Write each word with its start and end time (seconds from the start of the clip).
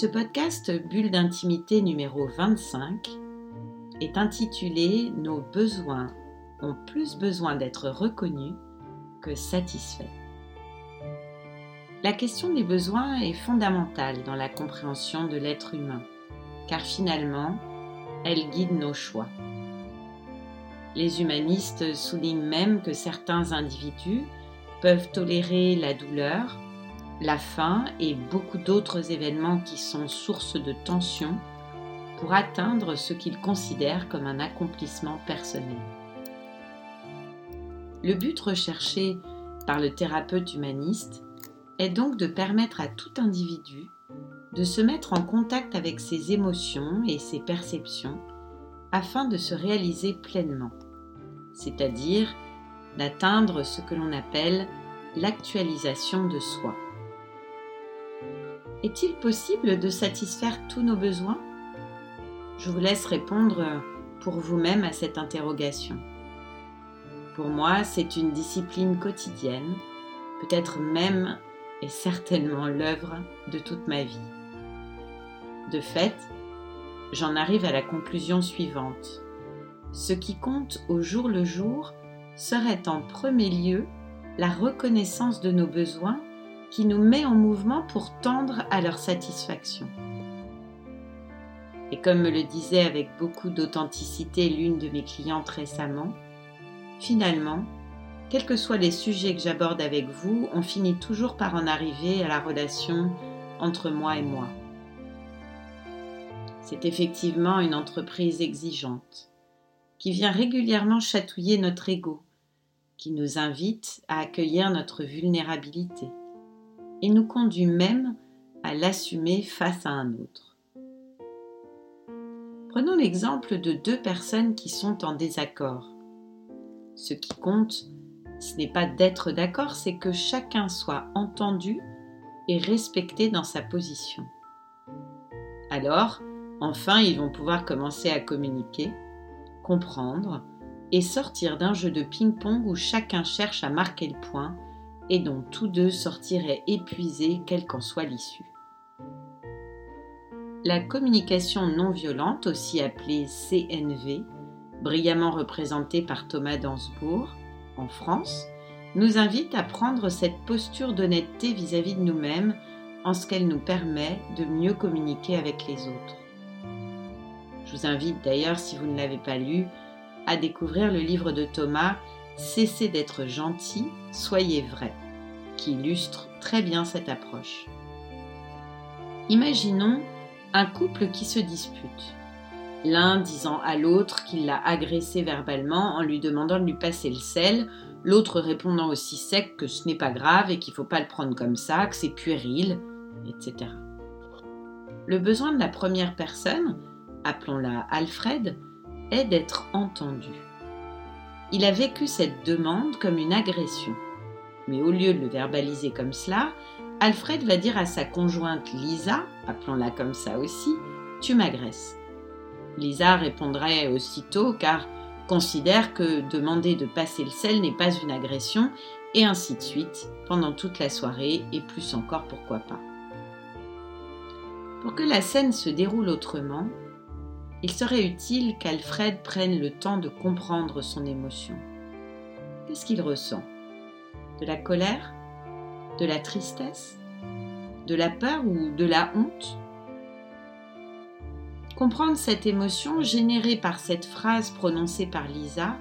Ce 0.00 0.06
podcast 0.06 0.70
Bulle 0.70 1.10
d'intimité 1.10 1.82
numéro 1.82 2.28
25 2.28 3.04
est 4.00 4.16
intitulé 4.16 5.10
Nos 5.10 5.40
besoins 5.40 6.14
ont 6.62 6.76
plus 6.86 7.16
besoin 7.16 7.56
d'être 7.56 7.88
reconnus 7.88 8.54
que 9.20 9.34
satisfaits. 9.34 10.04
La 12.04 12.12
question 12.12 12.54
des 12.54 12.62
besoins 12.62 13.18
est 13.22 13.32
fondamentale 13.32 14.22
dans 14.22 14.36
la 14.36 14.48
compréhension 14.48 15.26
de 15.26 15.36
l'être 15.36 15.74
humain, 15.74 16.04
car 16.68 16.82
finalement, 16.82 17.58
elle 18.24 18.50
guide 18.50 18.78
nos 18.78 18.94
choix. 18.94 19.26
Les 20.94 21.20
humanistes 21.20 21.92
soulignent 21.96 22.46
même 22.46 22.82
que 22.82 22.92
certains 22.92 23.50
individus 23.50 24.22
peuvent 24.80 25.10
tolérer 25.10 25.74
la 25.74 25.92
douleur, 25.92 26.56
la 27.20 27.38
faim 27.38 27.84
et 27.98 28.14
beaucoup 28.14 28.58
d'autres 28.58 29.10
événements 29.10 29.60
qui 29.60 29.76
sont 29.76 30.08
source 30.08 30.54
de 30.54 30.74
tension 30.84 31.36
pour 32.18 32.32
atteindre 32.32 32.96
ce 32.96 33.12
qu'ils 33.12 33.40
considèrent 33.40 34.08
comme 34.08 34.26
un 34.26 34.40
accomplissement 34.40 35.18
personnel. 35.26 35.78
Le 38.02 38.14
but 38.14 38.38
recherché 38.38 39.18
par 39.66 39.80
le 39.80 39.90
thérapeute 39.90 40.54
humaniste 40.54 41.24
est 41.78 41.88
donc 41.88 42.16
de 42.16 42.26
permettre 42.26 42.80
à 42.80 42.88
tout 42.88 43.12
individu 43.18 43.90
de 44.54 44.64
se 44.64 44.80
mettre 44.80 45.12
en 45.12 45.22
contact 45.22 45.74
avec 45.74 46.00
ses 46.00 46.32
émotions 46.32 47.02
et 47.06 47.18
ses 47.18 47.40
perceptions 47.40 48.18
afin 48.92 49.26
de 49.26 49.36
se 49.36 49.54
réaliser 49.54 50.14
pleinement, 50.14 50.70
c'est-à-dire 51.52 52.34
d'atteindre 52.96 53.62
ce 53.62 53.82
que 53.82 53.94
l'on 53.94 54.12
appelle 54.12 54.66
l'actualisation 55.16 56.26
de 56.26 56.38
soi. 56.38 56.74
Est-il 58.84 59.14
possible 59.14 59.80
de 59.80 59.88
satisfaire 59.88 60.56
tous 60.68 60.82
nos 60.82 60.94
besoins? 60.94 61.40
Je 62.58 62.70
vous 62.70 62.78
laisse 62.78 63.06
répondre 63.06 63.82
pour 64.20 64.34
vous-même 64.34 64.84
à 64.84 64.92
cette 64.92 65.18
interrogation. 65.18 65.96
Pour 67.34 67.48
moi, 67.48 67.82
c'est 67.82 68.16
une 68.16 68.30
discipline 68.30 68.96
quotidienne, 69.00 69.74
peut-être 70.40 70.78
même 70.78 71.38
et 71.82 71.88
certainement 71.88 72.68
l'œuvre 72.68 73.16
de 73.50 73.58
toute 73.58 73.88
ma 73.88 74.04
vie. 74.04 74.20
De 75.72 75.80
fait, 75.80 76.16
j'en 77.12 77.34
arrive 77.34 77.64
à 77.64 77.72
la 77.72 77.82
conclusion 77.82 78.40
suivante. 78.42 79.22
Ce 79.90 80.12
qui 80.12 80.36
compte 80.38 80.78
au 80.88 81.00
jour 81.00 81.28
le 81.28 81.42
jour 81.42 81.94
serait 82.36 82.86
en 82.86 83.00
premier 83.00 83.50
lieu 83.50 83.86
la 84.38 84.48
reconnaissance 84.48 85.40
de 85.40 85.50
nos 85.50 85.66
besoins 85.66 86.20
qui 86.70 86.84
nous 86.84 87.02
met 87.02 87.24
en 87.24 87.34
mouvement 87.34 87.82
pour 87.82 88.12
tendre 88.20 88.64
à 88.70 88.80
leur 88.80 88.98
satisfaction. 88.98 89.88
Et 91.90 92.00
comme 92.00 92.20
me 92.20 92.30
le 92.30 92.42
disait 92.42 92.84
avec 92.84 93.08
beaucoup 93.18 93.48
d'authenticité 93.48 94.48
l'une 94.48 94.78
de 94.78 94.90
mes 94.90 95.04
clientes 95.04 95.48
récemment, 95.48 96.12
finalement, 97.00 97.64
quels 98.28 98.44
que 98.44 98.56
soient 98.56 98.76
les 98.76 98.90
sujets 98.90 99.34
que 99.34 99.40
j'aborde 99.40 99.80
avec 99.80 100.06
vous, 100.08 100.48
on 100.52 100.60
finit 100.60 100.96
toujours 100.96 101.36
par 101.36 101.54
en 101.54 101.66
arriver 101.66 102.22
à 102.22 102.28
la 102.28 102.40
relation 102.40 103.10
entre 103.58 103.88
moi 103.90 104.18
et 104.18 104.22
moi. 104.22 104.46
C'est 106.60 106.84
effectivement 106.84 107.60
une 107.60 107.74
entreprise 107.74 108.42
exigeante 108.42 109.30
qui 109.98 110.12
vient 110.12 110.30
régulièrement 110.30 111.00
chatouiller 111.00 111.56
notre 111.56 111.88
ego, 111.88 112.22
qui 112.98 113.10
nous 113.12 113.38
invite 113.38 114.02
à 114.08 114.20
accueillir 114.20 114.70
notre 114.70 115.04
vulnérabilité 115.04 116.08
et 117.02 117.10
nous 117.10 117.26
conduit 117.26 117.66
même 117.66 118.14
à 118.62 118.74
l'assumer 118.74 119.42
face 119.42 119.86
à 119.86 119.90
un 119.90 120.14
autre. 120.14 120.56
Prenons 122.70 122.96
l'exemple 122.96 123.58
de 123.60 123.72
deux 123.72 124.00
personnes 124.00 124.54
qui 124.54 124.68
sont 124.68 125.04
en 125.04 125.14
désaccord. 125.14 125.90
Ce 126.96 127.14
qui 127.14 127.34
compte, 127.40 127.86
ce 128.40 128.56
n'est 128.56 128.72
pas 128.72 128.86
d'être 128.86 129.32
d'accord, 129.32 129.74
c'est 129.74 129.96
que 129.96 130.12
chacun 130.12 130.68
soit 130.68 131.06
entendu 131.14 131.80
et 132.46 132.58
respecté 132.58 133.30
dans 133.30 133.44
sa 133.44 133.62
position. 133.62 134.24
Alors, 135.70 136.20
enfin, 136.60 137.00
ils 137.00 137.18
vont 137.18 137.30
pouvoir 137.30 137.64
commencer 137.64 138.10
à 138.10 138.20
communiquer, 138.20 138.92
comprendre 139.62 140.44
et 140.92 141.00
sortir 141.00 141.58
d'un 141.58 141.74
jeu 141.74 141.90
de 141.90 142.02
ping-pong 142.02 142.66
où 142.66 142.74
chacun 142.74 143.24
cherche 143.24 143.64
à 143.64 143.70
marquer 143.70 144.08
le 144.08 144.20
point 144.20 144.56
et 145.10 145.18
dont 145.18 145.44
tous 145.50 145.68
deux 145.68 145.90
sortiraient 145.90 146.62
épuisés 146.66 147.42
quelle 147.46 147.66
qu'en 147.66 147.80
soit 147.80 148.04
l'issue. 148.04 148.52
La 150.64 150.80
communication 150.80 151.66
non 151.68 151.90
violente, 151.90 152.46
aussi 152.46 152.80
appelée 152.80 153.26
CNV, 153.26 154.24
brillamment 154.82 155.30
représentée 155.30 156.02
par 156.02 156.28
Thomas 156.28 156.56
Dansbourg 156.56 157.28
en 157.76 157.88
France, 157.88 158.44
nous 158.94 159.18
invite 159.18 159.54
à 159.54 159.62
prendre 159.62 160.08
cette 160.08 160.38
posture 160.46 160.94
d'honnêteté 160.94 161.52
vis-à-vis 161.52 161.94
de 161.94 162.02
nous-mêmes 162.02 162.54
en 163.04 163.14
ce 163.14 163.26
qu'elle 163.26 163.46
nous 163.46 163.60
permet 163.60 164.20
de 164.36 164.44
mieux 164.44 164.74
communiquer 164.74 165.36
avec 165.36 165.66
les 165.68 165.88
autres. 165.88 166.16
Je 167.64 167.72
vous 167.72 167.86
invite 167.86 168.24
d'ailleurs, 168.24 168.58
si 168.58 168.76
vous 168.76 168.86
ne 168.86 168.96
l'avez 168.96 169.18
pas 169.18 169.38
lu, 169.38 169.66
à 170.26 170.36
découvrir 170.36 170.92
le 170.92 171.00
livre 171.00 171.32
de 171.32 171.44
Thomas 171.44 171.96
Cessez 172.38 172.86
d'être 172.88 173.26
gentil, 173.26 173.88
soyez 174.12 174.62
vrai, 174.62 174.94
qui 175.56 175.72
illustre 175.72 176.28
très 176.40 176.62
bien 176.62 176.84
cette 176.84 177.08
approche. 177.08 177.66
Imaginons 179.28 180.00
un 180.54 180.66
couple 180.66 181.10
qui 181.10 181.24
se 181.24 181.40
dispute. 181.40 182.14
L'un 182.84 183.18
disant 183.18 183.58
à 183.64 183.76
l'autre 183.76 184.22
qu'il 184.24 184.46
l'a 184.46 184.64
agressé 184.64 185.22
verbalement 185.22 185.96
en 185.96 186.02
lui 186.02 186.20
demandant 186.20 186.60
de 186.60 186.64
lui 186.64 186.78
passer 186.78 187.10
le 187.10 187.16
sel, 187.16 187.68
l'autre 188.04 188.40
répondant 188.40 188.88
aussi 188.88 189.16
sec 189.16 189.56
que 189.56 189.66
ce 189.66 189.88
n'est 189.88 189.96
pas 189.96 190.12
grave 190.12 190.52
et 190.52 190.60
qu'il 190.60 190.72
ne 190.72 190.76
faut 190.76 190.84
pas 190.84 191.00
le 191.00 191.08
prendre 191.08 191.34
comme 191.34 191.56
ça, 191.56 191.86
que 191.86 191.96
c'est 191.96 192.10
puéril, 192.10 192.78
etc. 193.26 193.68
Le 195.08 195.18
besoin 195.18 195.52
de 195.52 195.58
la 195.58 195.68
première 195.68 196.14
personne, 196.14 196.76
appelons-la 197.24 197.80
Alfred, 197.90 198.56
est 199.10 199.24
d'être 199.24 199.66
entendu. 199.72 200.47
Il 201.50 201.64
a 201.64 201.70
vécu 201.70 202.06
cette 202.06 202.44
demande 202.44 202.98
comme 202.98 203.16
une 203.16 203.32
agression. 203.32 203.94
Mais 204.66 204.82
au 204.82 204.90
lieu 204.90 205.14
de 205.14 205.20
le 205.20 205.28
verbaliser 205.28 205.90
comme 205.90 206.12
cela, 206.12 206.52
Alfred 207.00 207.42
va 207.44 207.56
dire 207.56 207.78
à 207.78 207.86
sa 207.86 208.04
conjointe 208.04 208.70
Lisa, 208.74 209.24
appelons-la 209.46 209.90
comme 209.90 210.14
ça 210.14 210.38
aussi, 210.38 210.74
Tu 211.22 211.34
m'agresses. 211.34 211.96
Lisa 212.76 213.16
répondrait 213.16 213.88
aussitôt 213.88 214.52
car 214.52 214.86
considère 215.26 215.94
que 215.94 216.20
demander 216.28 216.74
de 216.74 216.86
passer 216.86 217.24
le 217.24 217.30
sel 217.30 217.60
n'est 217.60 217.72
pas 217.72 217.90
une 217.90 218.10
agression, 218.10 218.70
et 219.14 219.24
ainsi 219.24 219.54
de 219.54 219.60
suite, 219.60 220.08
pendant 220.26 220.52
toute 220.52 220.78
la 220.78 220.88
soirée, 220.88 221.44
et 221.52 221.60
plus 221.60 221.94
encore 221.94 222.24
pourquoi 222.28 222.58
pas. 222.58 222.78
Pour 224.82 224.94
que 224.94 225.02
la 225.02 225.20
scène 225.20 225.52
se 225.52 225.70
déroule 225.70 226.08
autrement, 226.08 226.68
il 227.62 227.70
serait 227.70 228.06
utile 228.06 228.56
qu'Alfred 228.58 229.22
prenne 229.22 229.58
le 229.58 229.70
temps 229.70 229.98
de 229.98 230.08
comprendre 230.08 230.80
son 230.80 231.04
émotion. 231.04 231.56
Qu'est-ce 232.66 232.86
qu'il 232.86 233.02
ressent? 233.02 233.42
De 234.40 234.46
la 234.46 234.56
colère? 234.56 235.12
De 235.98 236.06
la 236.06 236.20
tristesse? 236.20 236.98
De 237.86 237.94
la 237.94 238.10
peur 238.10 238.46
ou 238.46 238.70
de 238.76 238.84
la 238.84 239.10
honte? 239.16 239.58
Comprendre 241.74 242.16
cette 242.16 242.46
émotion 242.46 243.02
générée 243.02 243.56
par 243.56 243.80
cette 243.80 244.04
phrase 244.04 244.50
prononcée 244.50 245.06
par 245.06 245.26
Lisa 245.26 245.74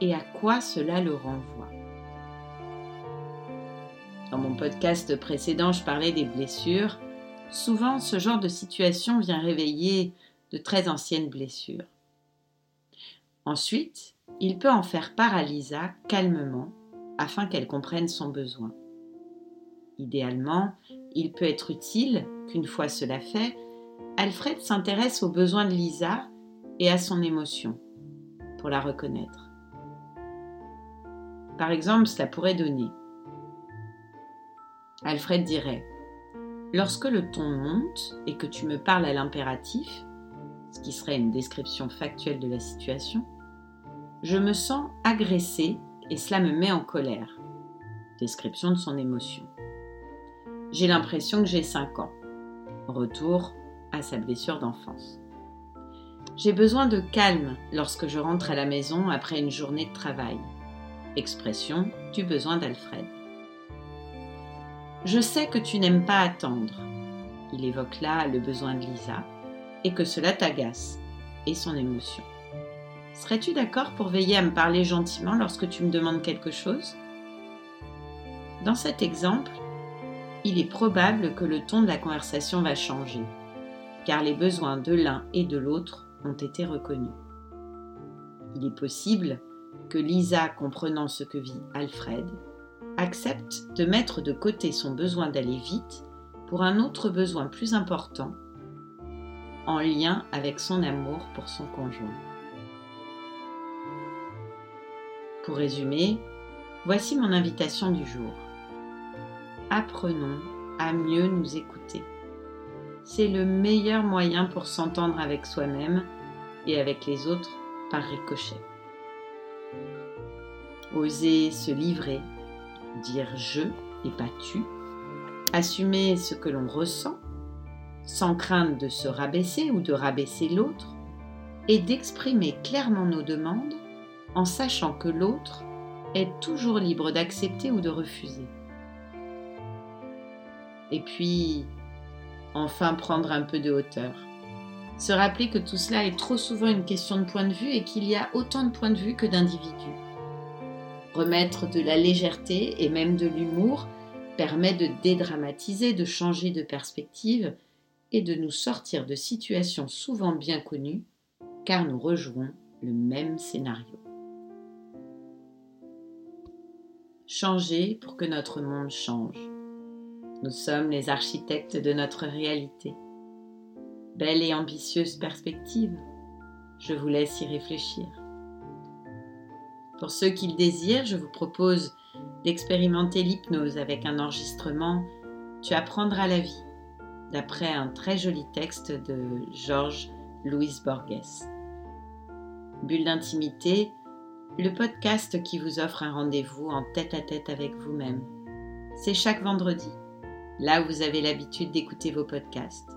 et 0.00 0.14
à 0.14 0.20
quoi 0.40 0.60
cela 0.60 1.00
le 1.00 1.14
renvoie. 1.14 1.68
Dans 4.30 4.38
mon 4.38 4.54
podcast 4.54 5.16
précédent, 5.16 5.72
je 5.72 5.82
parlais 5.84 6.12
des 6.12 6.24
blessures. 6.24 6.98
Souvent, 7.50 7.98
ce 7.98 8.18
genre 8.18 8.38
de 8.38 8.48
situation 8.48 9.18
vient 9.18 9.40
réveiller 9.40 10.12
de 10.52 10.58
très 10.58 10.88
anciennes 10.88 11.30
blessures. 11.30 11.84
Ensuite, 13.44 14.14
il 14.40 14.58
peut 14.58 14.70
en 14.70 14.82
faire 14.82 15.14
part 15.14 15.34
à 15.34 15.42
Lisa 15.42 15.92
calmement 16.08 16.72
afin 17.18 17.46
qu'elle 17.46 17.66
comprenne 17.66 18.08
son 18.08 18.28
besoin. 18.28 18.72
Idéalement, 19.98 20.72
il 21.14 21.32
peut 21.32 21.44
être 21.44 21.70
utile 21.70 22.26
qu'une 22.48 22.66
fois 22.66 22.88
cela 22.88 23.20
fait, 23.20 23.56
Alfred 24.16 24.60
s'intéresse 24.60 25.22
aux 25.22 25.30
besoins 25.30 25.66
de 25.66 25.72
Lisa 25.72 26.28
et 26.78 26.90
à 26.90 26.98
son 26.98 27.22
émotion 27.22 27.78
pour 28.58 28.70
la 28.70 28.80
reconnaître. 28.80 29.50
Par 31.58 31.70
exemple, 31.70 32.06
cela 32.06 32.26
pourrait 32.26 32.54
donner. 32.54 32.88
Alfred 35.02 35.44
dirait 35.44 35.84
Lorsque 36.72 37.06
le 37.06 37.30
ton 37.30 37.50
monte 37.50 38.14
et 38.26 38.36
que 38.36 38.46
tu 38.46 38.66
me 38.66 38.78
parles 38.78 39.04
à 39.04 39.12
l'impératif, 39.12 40.04
ce 40.70 40.80
qui 40.80 40.92
serait 40.92 41.16
une 41.16 41.30
description 41.30 41.88
factuelle 41.88 42.38
de 42.38 42.48
la 42.48 42.60
situation, 42.60 43.24
je 44.22 44.36
me 44.36 44.52
sens 44.52 44.90
agressé 45.04 45.78
et 46.10 46.16
cela 46.16 46.40
me 46.40 46.52
met 46.52 46.72
en 46.72 46.80
colère. 46.80 47.38
Description 48.18 48.70
de 48.70 48.76
son 48.76 48.98
émotion. 48.98 49.44
J'ai 50.72 50.86
l'impression 50.86 51.38
que 51.40 51.48
j'ai 51.48 51.62
5 51.62 51.98
ans. 51.98 52.12
Retour 52.86 53.54
à 53.92 54.02
sa 54.02 54.18
blessure 54.18 54.58
d'enfance. 54.58 55.18
J'ai 56.36 56.52
besoin 56.52 56.86
de 56.86 57.00
calme 57.00 57.56
lorsque 57.72 58.06
je 58.06 58.18
rentre 58.18 58.50
à 58.50 58.54
la 58.54 58.66
maison 58.66 59.08
après 59.08 59.40
une 59.40 59.50
journée 59.50 59.86
de 59.86 59.92
travail. 59.92 60.38
Expression 61.16 61.90
du 62.12 62.24
besoin 62.24 62.56
d'Alfred. 62.56 63.04
Je 65.04 65.20
sais 65.20 65.48
que 65.48 65.58
tu 65.58 65.78
n'aimes 65.78 66.04
pas 66.04 66.20
attendre. 66.20 66.74
Il 67.52 67.64
évoque 67.64 68.00
là 68.00 68.28
le 68.28 68.38
besoin 68.38 68.74
de 68.74 68.86
Lisa 68.86 69.24
et 69.84 69.92
que 69.92 70.04
cela 70.04 70.32
t'agace 70.32 70.98
et 71.46 71.54
son 71.54 71.76
émotion. 71.76 72.22
Serais-tu 73.14 73.52
d'accord 73.52 73.90
pour 73.96 74.08
veiller 74.08 74.36
à 74.36 74.42
me 74.42 74.54
parler 74.54 74.84
gentiment 74.84 75.34
lorsque 75.34 75.68
tu 75.68 75.82
me 75.82 75.90
demandes 75.90 76.22
quelque 76.22 76.50
chose? 76.50 76.94
Dans 78.64 78.74
cet 78.74 79.02
exemple, 79.02 79.50
il 80.44 80.58
est 80.58 80.68
probable 80.68 81.34
que 81.34 81.44
le 81.44 81.60
ton 81.66 81.82
de 81.82 81.86
la 81.86 81.98
conversation 81.98 82.62
va 82.62 82.74
changer, 82.74 83.24
car 84.04 84.22
les 84.22 84.34
besoins 84.34 84.76
de 84.76 84.94
l'un 84.94 85.24
et 85.34 85.44
de 85.44 85.58
l'autre 85.58 86.08
ont 86.24 86.32
été 86.34 86.64
reconnus. 86.64 87.12
Il 88.56 88.66
est 88.66 88.74
possible 88.74 89.40
que 89.88 89.98
Lisa, 89.98 90.48
comprenant 90.48 91.08
ce 91.08 91.24
que 91.24 91.38
vit 91.38 91.60
Alfred, 91.74 92.26
accepte 92.96 93.66
de 93.76 93.84
mettre 93.84 94.20
de 94.20 94.32
côté 94.32 94.72
son 94.72 94.94
besoin 94.94 95.30
d'aller 95.30 95.58
vite 95.58 96.04
pour 96.48 96.62
un 96.62 96.80
autre 96.80 97.08
besoin 97.08 97.46
plus 97.46 97.74
important 97.74 98.32
en 99.66 99.78
lien 99.78 100.24
avec 100.32 100.60
son 100.60 100.82
amour 100.82 101.26
pour 101.34 101.48
son 101.48 101.66
conjoint. 101.66 102.14
Pour 105.44 105.56
résumer, 105.56 106.18
voici 106.84 107.16
mon 107.16 107.32
invitation 107.32 107.90
du 107.90 108.06
jour. 108.06 108.32
Apprenons 109.70 110.38
à 110.78 110.92
mieux 110.92 111.26
nous 111.26 111.56
écouter. 111.56 112.02
C'est 113.04 113.28
le 113.28 113.44
meilleur 113.44 114.02
moyen 114.02 114.46
pour 114.46 114.66
s'entendre 114.66 115.18
avec 115.18 115.46
soi-même 115.46 116.04
et 116.66 116.80
avec 116.80 117.06
les 117.06 117.26
autres 117.26 117.50
par 117.90 118.02
ricochet. 118.02 118.60
Oser 120.94 121.50
se 121.50 121.70
livrer 121.70 122.20
dire 123.02 123.28
je 123.36 123.62
et 124.04 124.10
pas 124.10 124.28
tu, 124.40 124.62
assumer 125.52 126.16
ce 126.16 126.34
que 126.34 126.48
l'on 126.48 126.66
ressent, 126.66 127.18
sans 128.10 128.34
crainte 128.34 128.80
de 128.80 128.88
se 128.88 129.06
rabaisser 129.06 129.70
ou 129.70 129.80
de 129.80 129.92
rabaisser 129.92 130.48
l'autre, 130.48 130.96
et 131.68 131.78
d'exprimer 131.78 132.56
clairement 132.64 133.04
nos 133.04 133.22
demandes 133.22 133.74
en 134.34 134.44
sachant 134.44 134.92
que 134.92 135.08
l'autre 135.08 135.62
est 136.16 136.28
toujours 136.40 136.78
libre 136.78 137.12
d'accepter 137.12 137.70
ou 137.70 137.80
de 137.80 137.88
refuser. 137.88 138.46
Et 140.90 141.00
puis, 141.00 141.64
enfin 142.54 142.94
prendre 142.94 143.30
un 143.30 143.42
peu 143.42 143.60
de 143.60 143.70
hauteur. 143.70 144.12
Se 144.98 145.12
rappeler 145.12 145.48
que 145.48 145.58
tout 145.58 145.76
cela 145.76 146.04
est 146.04 146.18
trop 146.18 146.36
souvent 146.36 146.66
une 146.66 146.84
question 146.84 147.16
de 147.16 147.24
point 147.24 147.46
de 147.46 147.54
vue 147.54 147.70
et 147.70 147.84
qu'il 147.84 148.04
y 148.04 148.16
a 148.16 148.28
autant 148.34 148.64
de 148.64 148.70
points 148.70 148.90
de 148.90 148.98
vue 148.98 149.14
que 149.14 149.26
d'individus. 149.26 149.96
Remettre 151.14 151.70
de 151.70 151.80
la 151.80 151.96
légèreté 151.96 152.82
et 152.82 152.88
même 152.88 153.16
de 153.16 153.28
l'humour 153.28 153.86
permet 154.36 154.74
de 154.74 154.88
dédramatiser, 155.02 155.92
de 155.92 156.04
changer 156.04 156.50
de 156.50 156.62
perspective 156.62 157.54
et 158.12 158.22
de 158.22 158.34
nous 158.34 158.50
sortir 158.50 159.06
de 159.06 159.14
situations 159.14 159.88
souvent 159.88 160.34
bien 160.34 160.60
connues 160.60 161.04
car 161.64 161.86
nous 161.86 161.98
rejouons 161.98 162.50
le 162.82 162.92
même 162.92 163.38
scénario. 163.38 164.00
Changer 167.26 167.98
pour 168.00 168.16
que 168.16 168.24
notre 168.24 168.60
monde 168.60 168.90
change. 168.90 169.38
Nous 170.42 170.50
sommes 170.50 170.90
les 170.90 171.10
architectes 171.10 171.76
de 171.76 171.92
notre 171.92 172.26
réalité. 172.26 172.94
Belle 174.16 174.42
et 174.42 174.52
ambitieuse 174.52 175.16
perspective. 175.16 175.96
Je 176.78 176.94
vous 176.94 177.08
laisse 177.08 177.40
y 177.40 177.46
réfléchir. 177.46 178.06
Pour 179.98 180.10
ceux 180.10 180.30
qui 180.30 180.48
le 180.48 180.56
désirent, 180.56 181.04
je 181.04 181.16
vous 181.16 181.30
propose 181.30 181.94
d'expérimenter 182.42 183.22
l'hypnose 183.22 183.76
avec 183.76 184.06
un 184.06 184.18
enregistrement 184.18 185.04
Tu 185.62 185.74
apprendras 185.74 186.26
la 186.26 186.40
vie, 186.40 186.64
d'après 187.32 187.72
un 187.72 187.88
très 187.88 188.18
joli 188.18 188.46
texte 188.52 188.92
de 188.92 189.44
Georges 189.52 190.10
Louis 190.44 190.80
Borges. 190.84 191.44
Bulle 192.82 193.04
d'intimité, 193.04 193.92
le 194.58 194.70
podcast 194.70 195.42
qui 195.42 195.58
vous 195.58 195.78
offre 195.80 196.02
un 196.02 196.12
rendez-vous 196.12 196.68
en 196.68 196.84
tête 196.94 197.14
à 197.14 197.20
tête 197.20 197.48
avec 197.48 197.74
vous-même. 197.76 198.22
C'est 198.96 199.14
chaque 199.14 199.42
vendredi, 199.42 199.90
là 200.58 200.82
où 200.82 200.86
vous 200.86 201.02
avez 201.02 201.20
l'habitude 201.20 201.70
d'écouter 201.70 202.10
vos 202.10 202.24
podcasts. 202.24 202.90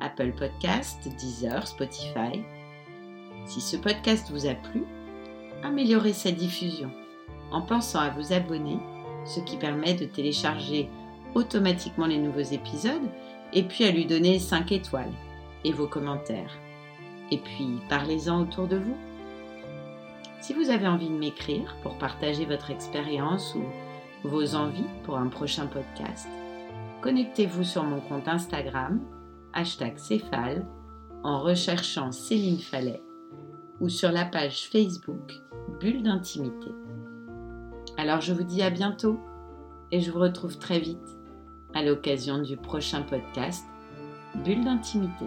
Apple 0.00 0.32
Podcast, 0.32 1.08
Deezer, 1.18 1.66
Spotify. 1.66 2.42
Si 3.46 3.60
ce 3.60 3.76
podcast 3.76 4.30
vous 4.30 4.46
a 4.46 4.54
plu, 4.54 4.84
améliorer 5.62 6.12
sa 6.12 6.30
diffusion 6.32 6.90
en 7.50 7.62
pensant 7.62 8.00
à 8.00 8.10
vous 8.10 8.32
abonner, 8.32 8.78
ce 9.24 9.40
qui 9.40 9.56
permet 9.56 9.94
de 9.94 10.04
télécharger 10.04 10.90
automatiquement 11.34 12.06
les 12.06 12.18
nouveaux 12.18 12.40
épisodes 12.40 13.10
et 13.52 13.62
puis 13.62 13.84
à 13.84 13.90
lui 13.90 14.06
donner 14.06 14.38
5 14.38 14.72
étoiles 14.72 15.12
et 15.64 15.72
vos 15.72 15.86
commentaires. 15.86 16.52
Et 17.30 17.38
puis 17.38 17.80
parlez-en 17.88 18.42
autour 18.42 18.68
de 18.68 18.76
vous. 18.76 18.96
Si 20.40 20.54
vous 20.54 20.70
avez 20.70 20.86
envie 20.86 21.08
de 21.08 21.14
m'écrire 21.14 21.74
pour 21.82 21.98
partager 21.98 22.44
votre 22.44 22.70
expérience 22.70 23.54
ou 23.54 24.28
vos 24.28 24.54
envies 24.54 24.84
pour 25.02 25.16
un 25.16 25.28
prochain 25.28 25.66
podcast, 25.66 26.28
connectez-vous 27.00 27.64
sur 27.64 27.82
mon 27.82 28.00
compte 28.00 28.28
Instagram, 28.28 29.00
hashtag 29.52 29.98
Céphale, 29.98 30.66
en 31.24 31.40
recherchant 31.40 32.12
Céline 32.12 32.60
Fallet 32.60 33.02
ou 33.80 33.88
sur 33.88 34.12
la 34.12 34.24
page 34.24 34.68
Facebook 34.70 35.32
Bulle 35.80 36.02
d'intimité. 36.02 36.70
Alors 37.98 38.20
je 38.20 38.32
vous 38.32 38.44
dis 38.44 38.62
à 38.62 38.70
bientôt 38.70 39.18
et 39.90 40.00
je 40.00 40.10
vous 40.10 40.20
retrouve 40.20 40.58
très 40.58 40.78
vite 40.78 41.15
à 41.74 41.82
l'occasion 41.82 42.42
du 42.42 42.56
prochain 42.56 43.02
podcast 43.02 43.64
Bulle 44.44 44.64
d'intimité. 44.64 45.26